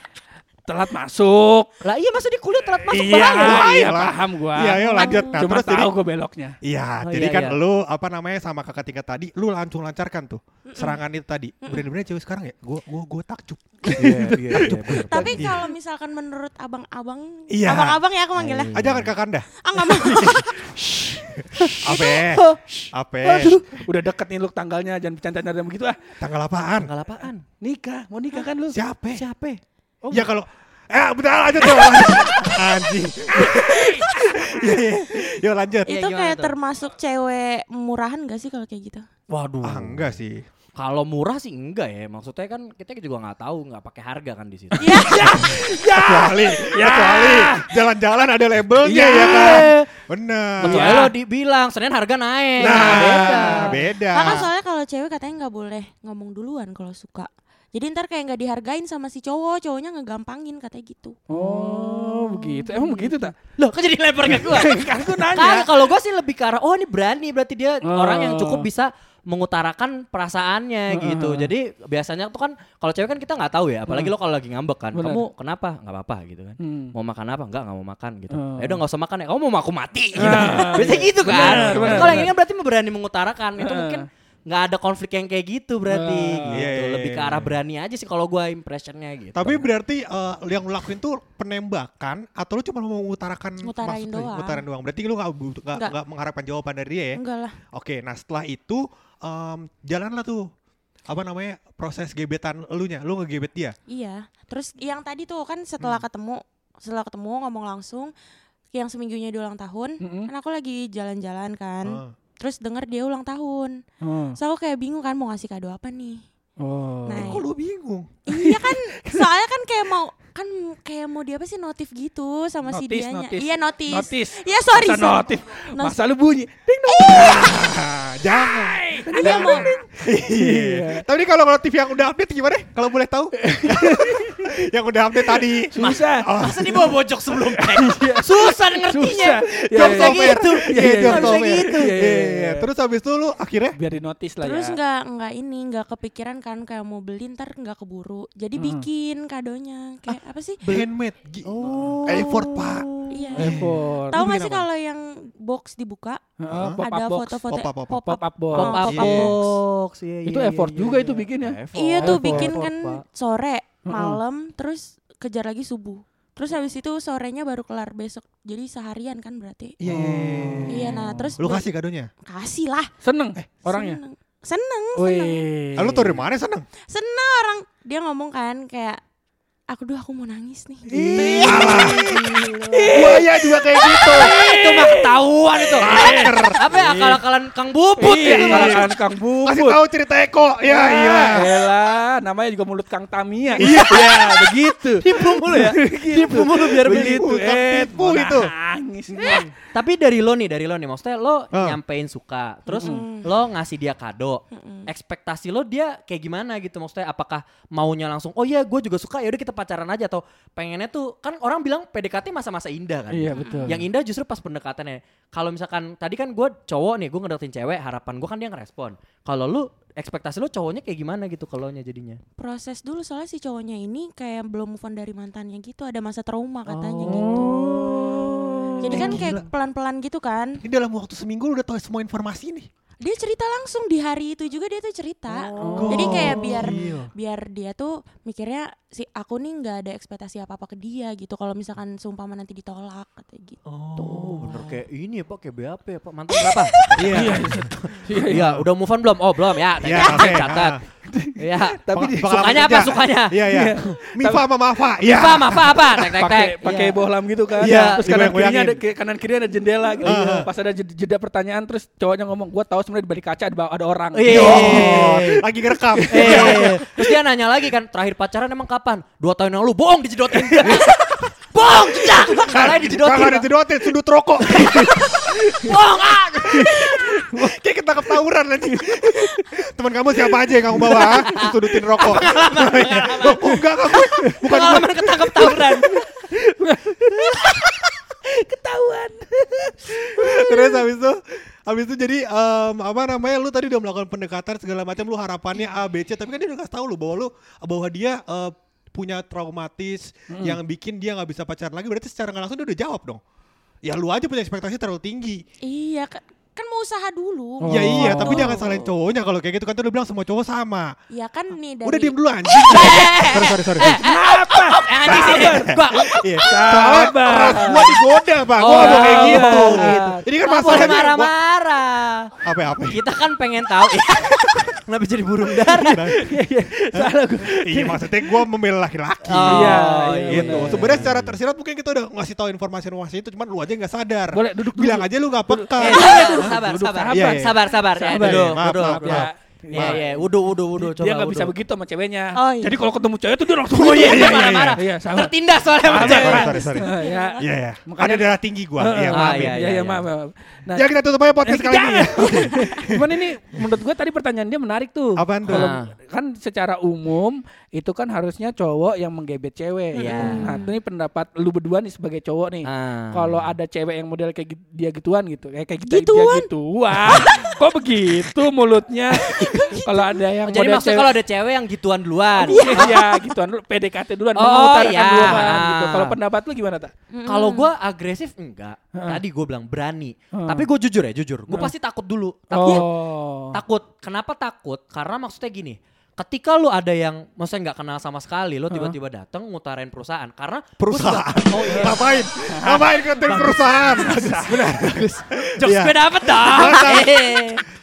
[0.71, 1.63] Telat masuk.
[1.83, 3.75] Lah iya masa di kuliah telat masuk iya, bahaya.
[3.75, 4.03] iya, lah.
[4.15, 4.57] paham gua.
[4.63, 5.25] Iya, ayo lanjut.
[5.27, 6.51] Nah, Cuma terus jadi tahu gue beloknya.
[6.63, 7.59] Iya, Oh, jadi iya, kan iya.
[7.59, 11.49] lu apa namanya sama kakak tingkat tadi, lu langsung lancarkan tuh serangan itu tadi.
[11.59, 13.59] Bener-bener cewek sekarang ya, gua gua gua takjub.
[13.91, 14.51] Iya, iya,
[15.09, 17.73] Tapi kalau misalkan menurut abang-abang, Iya.
[17.75, 18.67] abang-abang ya aku manggilnya.
[18.71, 19.41] Ah, jangan kakanda.
[19.67, 19.99] Ah nggak mau.
[21.91, 22.37] Ape?
[22.93, 23.23] Ape?
[23.87, 25.97] Udah deket nih lu tanggalnya jangan bercanda-canda begitu ah.
[26.21, 26.81] Tanggal apaan?
[26.85, 27.35] Tanggal apaan?
[27.59, 28.69] Nikah, mau nikah kan lu?
[28.69, 29.17] Siapa?
[29.17, 29.57] Siapa?
[30.01, 30.45] Oh, Ya kalau
[30.91, 31.79] Eh, bentar lanjut dong.
[32.59, 33.07] Anjing.
[34.61, 34.93] Iya, iya.
[35.41, 35.85] Yuk lanjut.
[35.87, 36.45] Iya, itu gimana kayak tuh?
[36.45, 39.01] termasuk cewek murahan gak sih kalau kayak gitu?
[39.31, 39.63] Waduh.
[39.63, 40.43] Ah, enggak sih.
[40.71, 42.07] Kalau murah sih enggak ya.
[42.07, 44.71] Maksudnya kan kita juga nggak tahu, nggak pakai harga kan di situ.
[45.91, 46.47] Kecuali,
[46.79, 47.35] kecuali
[47.75, 49.07] jalan-jalan ada labelnya Iya.
[49.11, 49.61] ya kan.
[50.11, 50.59] Bener.
[50.67, 52.63] Kecuali lo dibilang Senin harga naik.
[52.67, 53.43] Nah, beda.
[53.71, 54.13] beda.
[54.15, 57.27] Kakak soalnya kalau cewek katanya nggak boleh ngomong duluan kalau suka.
[57.71, 61.15] Jadi ntar kayak nggak dihargain sama si cowok, cowoknya ngegampangin katanya gitu.
[61.31, 62.75] Oh, begitu.
[62.75, 63.39] Emang begitu tak?
[63.55, 64.59] Loh, kan jadi lempar ke gua.
[64.91, 65.63] kan gue Kan nanya.
[65.63, 68.03] kalau gua sih lebih ke arah oh ini berani berarti dia Oh.
[68.03, 68.91] orang yang cukup bisa
[69.23, 71.03] mengutarakan perasaannya Heeh.
[71.15, 71.39] gitu.
[71.39, 74.51] Jadi biasanya tuh kan kalau cewek kan kita nggak tahu ya, apalagi lo kalau lagi
[74.51, 74.91] ngambek kan.
[74.91, 75.15] Benar.
[75.15, 75.69] Kamu kenapa?
[75.79, 76.55] nggak apa-apa gitu kan.
[76.59, 76.91] Hmm.
[76.91, 77.43] Mau makan apa?
[77.47, 78.35] Enggak, nggak mau makan gitu.
[78.35, 78.59] Oh.
[78.59, 79.27] Ya udah nggak usah makan ya.
[79.31, 80.27] Kamu mau aku mati gitu.
[80.27, 81.09] Ah, Biasanya iya.
[81.15, 81.55] gitu kan.
[81.79, 83.53] Kalau yang ini kan berarti berani mengutarakan.
[83.63, 84.01] Itu mungkin
[84.41, 86.33] nggak ada konflik yang kayak gitu berarti Ah.
[86.33, 86.57] gitu.
[86.57, 87.29] Iya, iya, Lebih ke iya.
[87.29, 89.33] arah berani aja sih kalau gua impressionnya gitu.
[89.37, 94.37] Tapi berarti eh, yang lu lakuin tuh penembakan atau lu cuma mau mengutarakan Ngutarain doang.
[94.41, 94.81] Ngutarain doang.
[94.81, 96.05] Berarti lu nggak Nggak.
[96.09, 97.17] mengharapkan jawaban dari dia ya?
[97.17, 97.53] Enggak lah.
[97.71, 100.49] Oke, nah setelah itu em, jalanlah tuh
[101.03, 103.73] apa namanya proses gebetan elunya, lu ngegebet dia.
[103.85, 104.29] Iya.
[104.49, 106.07] Terus yang tadi tuh kan setelah Hmm.
[106.07, 106.37] ketemu,
[106.77, 108.13] setelah ketemu ngomong langsung,
[108.71, 110.25] yang seminggunya dia ulang tahun, Mm-mm.
[110.29, 111.87] kan aku lagi jalan-jalan kan.
[111.89, 112.11] Ah.
[112.41, 113.85] Terus denger dia ulang tahun.
[114.01, 114.33] Oh.
[114.33, 116.17] So aku kayak bingung kan mau ngasih kado apa nih.
[116.57, 117.05] Oh.
[117.05, 118.09] Nah, Eh, kok lu bingung?
[118.25, 118.77] Iya kan,
[119.07, 120.47] soalnya kan kayak mau kan
[120.81, 123.19] kayak mau dia apa sih notif gitu sama si Notis, dianya.
[123.27, 123.41] notis.
[123.43, 123.93] Iya notis.
[123.93, 124.29] Notis.
[124.47, 124.89] Iya sorry.
[124.89, 125.41] Masa notif.
[125.75, 126.47] Masa lu bunyi.
[126.47, 126.97] Ding dong.
[127.77, 128.79] Ah, jangan.
[129.21, 129.57] Iya mau.
[130.07, 130.89] Iya.
[131.05, 132.57] Tapi kalau kalau TV yang udah update gimana?
[132.73, 133.27] Kalau boleh tahu?
[134.69, 135.55] yang udah update tadi.
[135.69, 136.21] Susah.
[136.23, 137.77] Oh, Masa dibawa bocok sebelum tag?
[138.29, 139.41] Susah ngertinya.
[139.41, 139.41] Susah.
[139.67, 139.79] Iya, Jok iya.
[139.81, 140.29] Kayak software.
[140.31, 140.51] gitu.
[140.51, 140.97] Iya, Iya, iya.
[141.01, 141.79] gitu.
[141.79, 142.51] Iya, iya, Iya, iya.
[142.57, 144.73] Terus habis itu lu akhirnya Biar di notice lah Terus ya.
[144.73, 148.29] nggak nggak ini nggak kepikiran kan kayak mau beli ntar nggak keburu.
[148.33, 148.65] Jadi Hmm.
[148.67, 150.57] bikin kadonya kayak apa sih?
[150.61, 151.17] handmade.
[151.43, 152.05] Oh.
[152.07, 152.83] Effort, Pak.
[153.11, 153.33] Iya.
[153.39, 154.11] Effort.
[154.11, 154.99] Tahu Lu nggak bikin sih kalau yang
[155.35, 157.89] box dibuka Heeh, pop ada foto-foto Pop up, pop up.
[157.91, 158.57] pop Pop up box.
[158.57, 159.01] Pop up Iya.
[159.01, 159.93] box.
[160.01, 161.05] Iya, Itu iya, effort iya, juga iya.
[161.05, 161.51] itu bikin ya.
[161.61, 161.77] Effort.
[161.77, 163.01] Iya tuh Effort, bikin effort, kan Pak.
[163.81, 163.95] Sore, Heeh.
[163.97, 166.05] malam, terus kejar lagi subuh.
[166.33, 168.25] Terus habis itu sorenya baru kelar besok.
[168.45, 169.77] Jadi seharian kan berarti.
[169.77, 170.69] Iya, iya, iya, iya.
[170.73, 172.17] Iya nah terus Lu kasih kadonya?
[172.25, 174.01] kasih lah Seneng orangnya.
[174.01, 174.15] Seneng.
[174.41, 175.29] Seneng, seneng.
[175.29, 175.77] Wih.
[175.77, 176.65] Ah, lu tau dari mana seneng?
[176.89, 179.05] Seneng orang dia ngomong kan kayak
[179.71, 180.79] aku duh aku mau nangis nih.
[182.71, 184.13] Buaya juga kayak gitu.
[184.51, 185.79] itu mah ketahuan itu.
[186.61, 188.47] Apa ya akal-akalan Kang Bubut Iya, itu.
[188.51, 189.49] kan Kang Bubut.
[189.49, 190.49] Kasih tahu cerita Eko.
[190.61, 191.19] Ya Ah, iya.
[191.41, 193.55] Elah, namanya juga mulut Kang Tamia.
[193.57, 193.83] Iya,
[194.49, 194.99] begitu.
[195.01, 195.71] Tipu mulu ya.
[195.93, 197.31] Tipu mulu biar begitu.
[197.37, 198.41] Eh, tipu itu.
[198.43, 199.55] Nangis nih.
[199.71, 201.71] Tapi dari lo nih, dari lo nih, maksudnya lo Ah.
[201.71, 202.91] nyampein suka, terus
[203.23, 204.43] lo ngasih dia kado,
[204.83, 209.23] ekspektasi lo dia kayak gimana gitu, maksudnya apakah maunya langsung, oh iya gue juga suka,
[209.23, 213.13] ya udah kita pacaran aja atau pengennya tuh kan orang bilang PDKT masa-masa indah kan,
[213.13, 213.69] Iya, betul.
[213.69, 215.05] yang indah justru pas pendekatannya.
[215.29, 218.97] Kalau misalkan tadi kan gue cowok nih, gue ngedeketin cewek, harapan gue kan dia ngerespon.
[219.21, 222.17] Kalau lu ekspektasi lo cowoknya kayak gimana gitu kalau nya jadinya?
[222.35, 226.25] Proses dulu soalnya si cowoknya ini kayak belum move on dari mantannya gitu, ada masa
[226.25, 227.11] trauma katanya Oh.
[227.11, 227.31] gitu.
[228.81, 230.57] Jadi kan kayak pelan-pelan gitu kan.
[230.57, 232.67] Ini dalam waktu seminggu lu udah tahu semua informasi nih.
[233.01, 235.49] Dia cerita langsung di hari itu juga dia tuh cerita.
[235.57, 235.89] Oh.
[235.89, 236.67] Jadi kayak biar
[237.17, 241.33] biar dia tuh mikirnya si aku nih nggak ada ekspektasi apa-apa ke dia gitu.
[241.33, 243.65] Kalau misalkan seumpama nanti ditolak kata gitu.
[243.65, 246.65] Oh, bener kayak ini ya pak, kayak BAP ya pak, mantan berapa?
[247.01, 247.33] Iya.
[248.11, 249.19] Iya, udah move on belum?
[249.25, 250.31] Oh belum ya, Iya, catat, oke.
[250.37, 250.73] catat.
[251.35, 253.23] Iya, Tapi sukanya apa sukanya?
[253.35, 253.63] Iya iya.
[254.15, 255.01] Mifa sama Mafa.
[255.03, 255.19] Iya.
[255.19, 255.89] Apa, apa, apa?
[255.99, 256.49] Tek, tek, pakai tek.
[256.63, 256.95] pakai Iya.
[256.95, 257.67] bohlam gitu kan.
[257.67, 260.07] Iya, Terus kanan kirinya ada kanan kiri ada jendela gitu.
[260.07, 260.47] Iya.
[260.47, 263.57] Pas ada jeda, jeda pertanyaan terus cowoknya ngomong, "Gua tahu sebenarnya di balik kaca ada
[263.71, 264.43] ada orang." Iya.
[264.43, 265.97] Oh, lagi ngerekam.
[266.03, 269.07] Eh, terus dia nanya lagi kan, terakhir pacaran emang kapan?
[269.17, 270.43] Dua tahun yang lalu, bohong dijedotin.
[271.57, 272.25] bohong, tidak.
[272.51, 273.15] Malah dijedotin.
[273.15, 274.41] Kakak ada jedotin sudut rokok.
[275.71, 276.27] Bohong, ah.
[277.63, 278.75] Kayak ketangkep tawuran nanti.
[279.79, 280.99] Teman kamu siapa aja yang kamu bawa?
[280.99, 281.23] ah?
[281.55, 282.19] Sudutin rokok.
[282.19, 283.99] Oh, enggak kamu.
[284.43, 284.59] Bukan.
[284.59, 285.75] Pengalaman ketangkep tawuran.
[290.51, 291.13] Terus habis itu
[291.63, 295.69] habis itu jadi em, apa namanya lu tadi udah melakukan pendekatan segala macam lu harapannya
[295.69, 297.29] A B C tapi kan dia udah kasih tahu lu bahwa lu
[297.63, 298.51] bahwa dia eh,
[298.91, 300.11] punya traumatis
[300.43, 303.21] yang bikin dia nggak bisa pacaran lagi berarti secara nggak langsung dia udah jawab dong.
[303.81, 305.47] Ya lu aja punya ekspektasi terlalu tinggi.
[305.63, 306.25] Iya kan
[306.61, 307.51] kan mau usaha dulu.
[307.71, 308.41] Ya iya, tapi Gitu.
[308.41, 310.93] jangan salahin cowoknya kalau kayak gitu kan tuh udah bilang semua cowok sama.
[311.09, 312.65] Ya kan nih dari Udah diem dulu anjing.
[313.35, 313.81] sorry sorry sorry.
[313.81, 314.65] Kenapa?
[314.91, 315.47] Eh, anjing sini.
[315.71, 315.89] Gua
[316.21, 316.39] Iya.
[316.43, 317.53] Sabar.
[317.71, 318.59] gua digoda, Pak.
[318.61, 319.31] Gua Oh, mau kayak sabar.
[319.31, 319.63] gitu.
[319.71, 320.11] Gitu.
[320.21, 322.17] Ini kan masalahnya marah-marah.
[322.29, 322.83] apa apa?
[322.87, 323.87] Kita kan pengen tahu.
[324.85, 325.95] Kenapa jadi burung dara?
[326.91, 327.41] Salah gua.
[327.63, 329.31] Iya maksudnya gua membela laki-laki.
[329.31, 329.77] Oh, Iya,
[330.35, 330.51] gitu.
[330.53, 330.69] benar.
[330.71, 334.29] Sebenarnya secara tersirat mungkin kita udah ngasih tahu informasi-informasi itu, cuman lu aja nggak sadar.
[334.33, 334.83] Boleh, duduk dulu.
[334.83, 335.81] Bilang aja lu nggak peka.
[336.51, 337.05] Sabar, sabar, Duduk, sabar.
[337.11, 337.41] Iya, iya.
[337.41, 337.97] Sabar, sabar.
[337.97, 338.29] Ya, Sabar.
[338.29, 338.85] duduk, duduk.
[339.07, 339.39] maaf.
[339.61, 340.11] Iya, iya.
[340.17, 340.89] Wudu, wudu, wudu.
[340.97, 341.53] Coba dia nggak bisa wudu.
[341.53, 342.33] begitu sama ceweknya.
[342.33, 342.65] Oh, iya.
[342.65, 344.77] Jadi kalau ketemu cewek tuh dia langsung Oh iya, Iya, iya, iya, marah-marah.
[344.81, 345.17] iya, sama.
[345.21, 346.25] Tertindas soalnya sama cewek.
[346.25, 346.81] Sorry, sorry, sorry.
[347.13, 347.73] Iya, iya.
[347.85, 348.83] Makanya- darah tinggi gua.
[348.89, 349.35] Iya, maaf.
[349.37, 349.53] iya, ya.
[349.53, 349.83] Iya, iya, iya.
[349.85, 350.05] maaf.
[350.65, 351.93] Nah, Ya kita tutup aja podcast kali ini.
[351.93, 352.05] ya.
[352.97, 355.13] Cuman ini menurut gue tadi pertanyaan dia menarik tuh.
[355.13, 355.61] Apaan tuh?
[356.09, 360.03] Kan secara umum itu kan harusnya cowok yang menggebet cewek.
[360.03, 360.43] Iya.
[360.43, 362.65] Nah, ini pendapat lu berdua nih sebagai cowok nih.
[362.67, 363.15] Ah.
[363.15, 366.19] Kalau ada cewek yang model kayak dia gituan gitu, kayak kayak kita Gituan?
[366.19, 367.19] dia gituan.
[367.63, 369.15] Kok begitu mulutnya?
[369.87, 372.47] kalau ada yang Oh, Jadi model maksudnya kalau ada cewek yang gituan duluan.
[372.51, 375.07] Iya, gituan dulu PDKT duluan, Oh, mengutarakan iya.
[375.07, 375.87] duluan gitu.
[375.95, 376.93] Kalau pendapat lu gimana, Tak?
[377.23, 378.83] Kalau gue agresif enggak.
[378.91, 380.19] Tadi gue bilang berani.
[380.27, 381.47] Tapi gue jujur ya, jujur.
[381.47, 382.35] Gue pasti takut dulu.
[382.51, 382.83] Takut.
[382.83, 383.55] Oh.
[383.55, 383.95] Takut.
[384.03, 384.83] Kenapa takut?
[384.91, 385.79] Karena maksudnya gini.
[386.21, 390.61] Ketika lu ada yang maksudnya nggak kenal sama sekali, lo tiba-tiba datang ngutarain perusahaan karena
[390.77, 391.33] Perusahaan.
[391.49, 391.81] oh iya.
[391.81, 392.25] Ngapain?
[392.61, 393.97] Ngapain konten perusahaan?
[394.53, 394.73] Benar.
[395.57, 395.81] Jokes Iya.
[395.81, 396.61] gue dapet dong.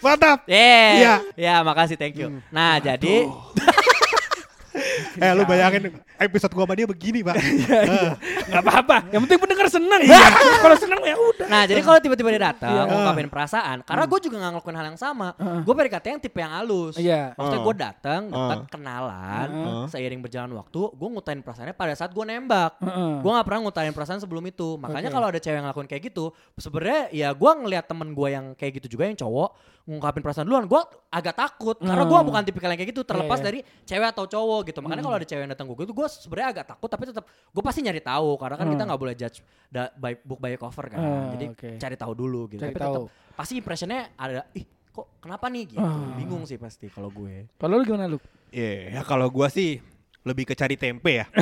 [0.06, 0.40] Mantap.
[0.46, 0.94] Yeah.
[0.94, 1.14] Iya.
[1.34, 2.30] Ya, makasih thank you.
[2.54, 3.26] Nah, jadi
[5.18, 5.90] Eh lu bayangin
[6.22, 7.36] episode gua sama dia begini, Pak.
[7.42, 8.12] Eh,
[8.48, 8.98] Gak apa-apa.
[9.10, 10.02] Yang penting pendengar seneng.
[10.02, 10.24] Iya.
[10.64, 11.48] Kalau seneng ya udah.
[11.48, 12.84] Nah jadi kalau tiba-tiba dia datang Iya.
[12.86, 15.28] ngungkapin perasaan, karena gue juga nggak ngelakuin hal yang sama.
[15.38, 16.96] Gue PDKT yang tipe yang halus.
[16.96, 17.32] Iya.
[17.34, 17.66] Maksudnya Uh.
[17.66, 18.68] gue datang, deket, Uh.
[18.70, 19.86] kenalan, Uh.
[19.88, 22.80] seiring berjalan waktu, gue ngutain perasaannya pada saat gue nembak.
[23.22, 24.76] Gue nggak pernah ngutain perasaan sebelum itu.
[24.78, 28.46] Makanya kalau ada cewek yang ngelakuin kayak gitu, sebenarnya ya gue ngelihat temen gue yang
[28.54, 29.50] kayak gitu juga yang cowok
[29.88, 32.28] ngungkapin perasaan duluan, gue agak takut karena gue Hmm.
[32.28, 33.08] bukan tipikal yang kayak gitu.
[33.08, 33.48] Terlepas Iya, iya.
[33.48, 34.80] dari cewek atau cowok gitu.
[34.84, 37.64] Makanya kalau ada cewek yang datang gue gitu, gue sebenarnya agak takut, tapi tetap gue
[37.64, 38.88] pasti nyari tahu karena kan kita Hmm.
[38.88, 40.98] nggak boleh judge da- by book by cover kan.
[40.98, 41.70] Ah, Jadi oke.
[41.76, 42.62] cari tahu dulu gitu.
[42.62, 42.94] Cari Tapi tahu.
[42.96, 45.82] tetap pasti impressionnya ada ih kok kenapa nih gitu.
[45.82, 46.14] Ah.
[46.14, 47.50] Bingung sih pasti kalau gue.
[47.54, 48.18] Kalau lu gimana lu?
[48.48, 49.84] Iya, ya kalau gua sih
[50.28, 51.26] lebih ke cari tempe ya.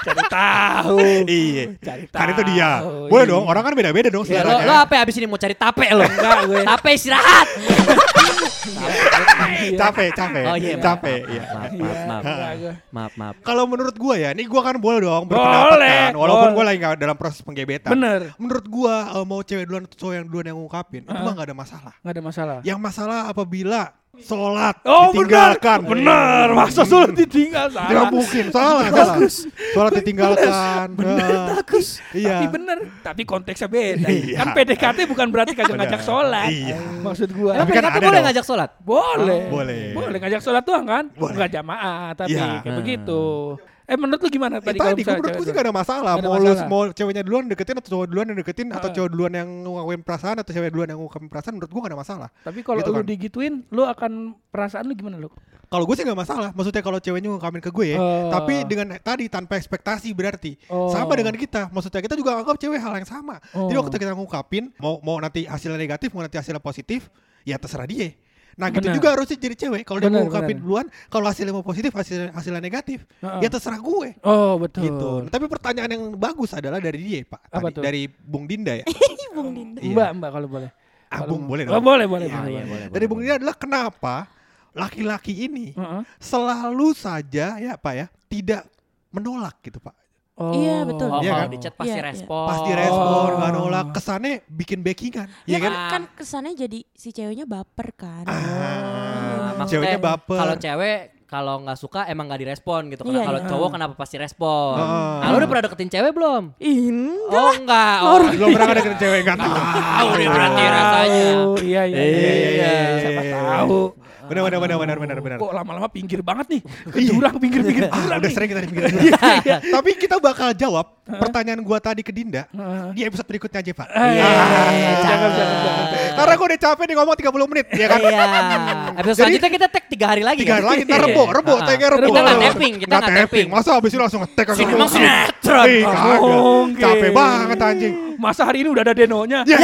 [0.00, 0.96] Cari tahu.
[1.24, 1.64] iya.
[1.76, 2.18] Cari tahu.
[2.18, 2.70] Kan itu dia.
[3.06, 3.32] Boleh Iya.
[3.32, 5.86] dong, orang kan beda-beda dong Ya, lo, lo apa ya abis ini mau cari tape
[5.88, 6.02] lo?
[6.02, 6.62] Enggak gue.
[6.64, 7.46] tape istirahat.
[9.70, 10.44] Capek, capek.
[10.46, 11.42] Oh iya, maaf, capek, maaf, iya.
[11.44, 12.56] Maaf, Iya, maaf, maaf.
[12.56, 12.72] gue.
[13.14, 13.34] Maaf.
[13.42, 16.96] Kalau menurut gua ya, ini gua kan boleh dong berpendapat kan, walaupun gua lagi nggak
[16.96, 17.90] dalam proses penggebetan.
[17.90, 18.32] Bener.
[18.36, 21.46] Menurut gua eh, mau cewek duluan atau cowok yang duluan yang ngungkapin, itu mah nggak
[21.46, 21.92] ada masalah.
[22.00, 22.56] Nggak ada masalah.
[22.62, 23.80] Yang masalah apabila
[24.20, 25.78] sholat Oh benar, ditinggalkan.
[25.86, 26.46] benar.
[26.50, 28.10] Masa sholat ditinggal Tidak salah.
[28.10, 29.16] mungkin, salah, salah.
[29.70, 30.86] Sholat ditinggalkan.
[30.92, 31.62] Nah,
[32.10, 32.36] Iya.
[32.36, 34.10] Tapi bener, tapi konteksnya beda.
[34.10, 34.36] Iya.
[34.36, 35.86] Kan PDKT bukan berarti kagak Benar.
[35.86, 36.48] ngajak sholat.
[36.50, 36.76] Iya.
[37.00, 37.52] Maksud gua.
[37.54, 38.26] Tapi kan PDKT ada boleh dong.
[38.26, 38.70] ngajak sholat?
[38.82, 39.40] Boleh.
[39.46, 39.82] boleh.
[39.94, 41.04] Boleh ngajak sholat doang kan?
[41.14, 41.32] Boleh.
[41.32, 42.46] Enggak jamaah, tapi Iya.
[42.60, 43.22] kayak begitu.
[43.90, 46.12] Eh menurut lu gimana tadi kalau tadi gue menurut gue sih gak ada masalah.
[46.14, 48.94] Ada Mau lu mau ceweknya duluan deketin atau cowok duluan yang deketin atau Ah.
[48.94, 51.98] cowok duluan yang ngungkapin perasaan atau cewek duluan yang ngungkapin perasaan menurut gue gak ada
[51.98, 52.28] masalah.
[52.40, 53.04] Tapi kalau Gitu lu kan.
[53.04, 54.12] digituin, lu akan
[54.48, 55.26] perasaan lu gimana lu?
[55.66, 56.50] Kalau gue sih gak masalah.
[56.50, 57.98] Maksudnya kalau ceweknya ngungkapin ke gue ya.
[57.98, 58.30] Oh.
[58.30, 60.54] Tapi dengan tadi tanpa ekspektasi berarti.
[60.66, 60.90] Oh.
[60.90, 61.66] Sama dengan kita.
[61.68, 63.42] Maksudnya kita juga anggap cewek hal yang sama.
[63.50, 63.82] Jadi Oh.
[63.82, 67.10] waktu kita ngungkapin mau mau nanti hasilnya negatif mau nanti hasilnya positif
[67.42, 68.14] ya terserah dia.
[68.60, 68.96] Nah gitu Benar.
[69.00, 69.82] juga harusnya jadi cewek.
[69.82, 73.40] Kalau dia Benar, ngungkapin duluan, kalau hasilnya mau positif, hasilnya, hasilnya negatif, Heeh.
[73.40, 74.08] ya terserah gue.
[74.20, 74.84] Oh betul.
[74.84, 75.10] Gitu.
[75.24, 77.40] Nah, tapi pertanyaan yang bagus adalah dari dia, Pak.
[77.48, 77.82] Apa Tadi, tuh?
[77.82, 78.84] Dari Bung Dinda ya.
[79.34, 79.80] Bung Dinda.
[79.80, 79.94] Iya.
[79.96, 80.70] Mbak, mbak kalau boleh.
[81.08, 81.56] Ah, Bung, mau.
[81.56, 81.82] boleh Oh, dong.
[81.82, 82.86] boleh, boleh, Iya, boleh, iya, boleh.
[82.92, 84.14] Dari Bung Dinda adalah kenapa
[84.70, 86.02] laki-laki ini Heeh.
[86.20, 88.62] selalu saja ya Pak ya tidak
[89.10, 89.96] menolak gitu Pak.
[90.40, 90.56] Oh.
[90.56, 91.06] Iya, betul.
[91.06, 91.52] Oh, Iya kalau kan?
[91.52, 92.08] di chat pasti Iya, iya.
[92.08, 92.46] respon.
[92.48, 93.36] Pasti respon, Oh.
[93.36, 93.86] nggak nolak.
[93.92, 95.28] Kesannya bikin backingan.
[95.44, 95.84] Ya Iya kan, kan?
[95.86, 98.24] kan kesannya jadi si ceweknya baper kan.
[98.24, 100.38] Ah, Maksudnya ceweknya baper.
[100.38, 103.04] Kalau cewek kalau nggak suka emang nggak direspon gitu.
[103.04, 103.48] Karena Iya, kalau iya.
[103.48, 104.74] cowok kenapa pasti respon?
[104.74, 105.14] Heeh.
[105.20, 106.42] Ah, lu udah pernah deketin cewek belum?
[106.58, 106.98] In.
[107.28, 107.96] Oh enggak.
[108.00, 109.54] Oh, Belum pernah ada dengan cewek nggak tahu.
[109.54, 111.24] tahu deh berarti rasanya.
[111.38, 112.00] Oh, iya, iya.
[112.00, 113.34] Iya, iya, Siapa iya.
[113.36, 113.80] tahu.
[114.30, 115.36] Benar benar benar benar benar benar.
[115.36, 116.60] Kok lama-lama pinggir banget nih.
[116.86, 118.30] Ke jurang, pinggir-pinggir Ah, udah nih.
[118.30, 118.94] sering kita dipikirin.
[119.74, 122.46] Tapi kita bakal jawab pertanyaan gua tadi ke Dinda
[122.94, 123.86] di episode berikutnya aja, Pak.
[123.90, 124.70] Eh, Iya, jangan,
[125.02, 125.30] cakep.
[125.34, 125.86] jangan, jangan.
[126.10, 127.98] Karena gue udah capek nih ngomong 30 menit, ya kan?
[127.98, 128.24] Iya.
[128.94, 130.38] Episode selanjutnya kita tag tiga hari lagi.
[130.40, 130.58] Tiga kan?
[130.60, 131.66] hari lagi, ntar rebo, rebo, Ah.
[131.66, 132.06] tagnya rebo.
[132.06, 133.46] Kita nggak tapping, kita Nggak nggak tapping.
[133.50, 135.66] Masa abis itu langsung nge-tag kagak Sini emang sinetron.
[135.66, 136.18] Ih, kagak.
[136.20, 136.82] Mungkin.
[136.84, 137.94] Capek banget anjing.
[138.20, 139.40] Masa hari ini udah ada denonya?
[139.48, 139.58] Ya,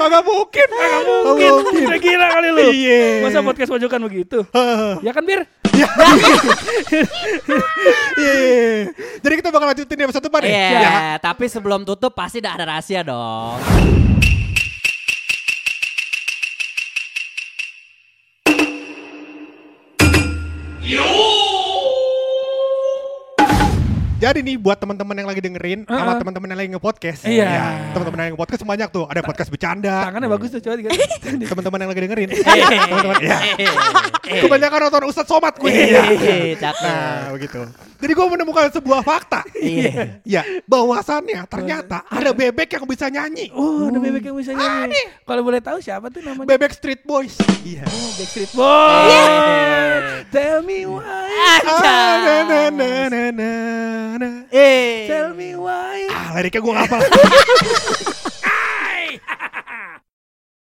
[0.00, 0.68] kagak mungkin.
[0.70, 1.50] Kagak Mungkin.
[1.84, 2.62] Udah gila kali lu.
[2.72, 3.00] Iya.
[3.20, 4.38] Masa podcast pojokan begitu?
[5.04, 5.44] ya kan, Bir?
[8.20, 8.92] Iya.
[9.20, 10.50] Jadi kita bakal lanjutin di episode depan ya?
[10.50, 10.92] Iya, Ya.
[11.16, 13.56] tapi sebelum tutup pasti udah ada rahasia dong.
[24.20, 26.20] Jadi nih buat teman-teman yang lagi dengerin sama Uh-uh.
[26.20, 27.24] teman-teman yang lagi nge-podcast.
[27.24, 27.48] Iya.
[27.48, 29.08] ya, Teman-teman yang nge-podcast banyak tuh.
[29.08, 30.04] Ada podcast bercanda.
[30.04, 30.76] Tangannya bagus tuh, coba.
[31.48, 32.28] Teman-teman yang lagi dengerin.
[32.28, 32.44] Eh,
[32.84, 33.38] Teman-teman ya.
[34.44, 35.72] Kebanyakan nonton Ustadz Somad gue.
[35.72, 37.32] Iya, Nah, cakep.
[37.32, 37.60] begitu.
[38.00, 39.40] Jadi gue menemukan sebuah fakta.
[39.56, 40.20] Iya.
[40.20, 43.48] Ya, bahwasannya ternyata ada bebek yang bisa nyanyi.
[43.56, 45.00] Oh, ada bebek yang bisa nyanyi.
[45.24, 46.44] Kalau boleh tahu siapa tuh namanya?
[46.44, 47.40] Bebek Street Boys.
[47.64, 47.88] Iya.
[47.88, 50.28] Backstreet Boys.
[50.28, 51.00] Tell me why.
[51.72, 53.52] Ah, na, na, na, na.
[54.50, 55.06] Eh.
[55.06, 56.10] Tell me why.
[56.10, 56.98] Ah, liriknya gue ngapa?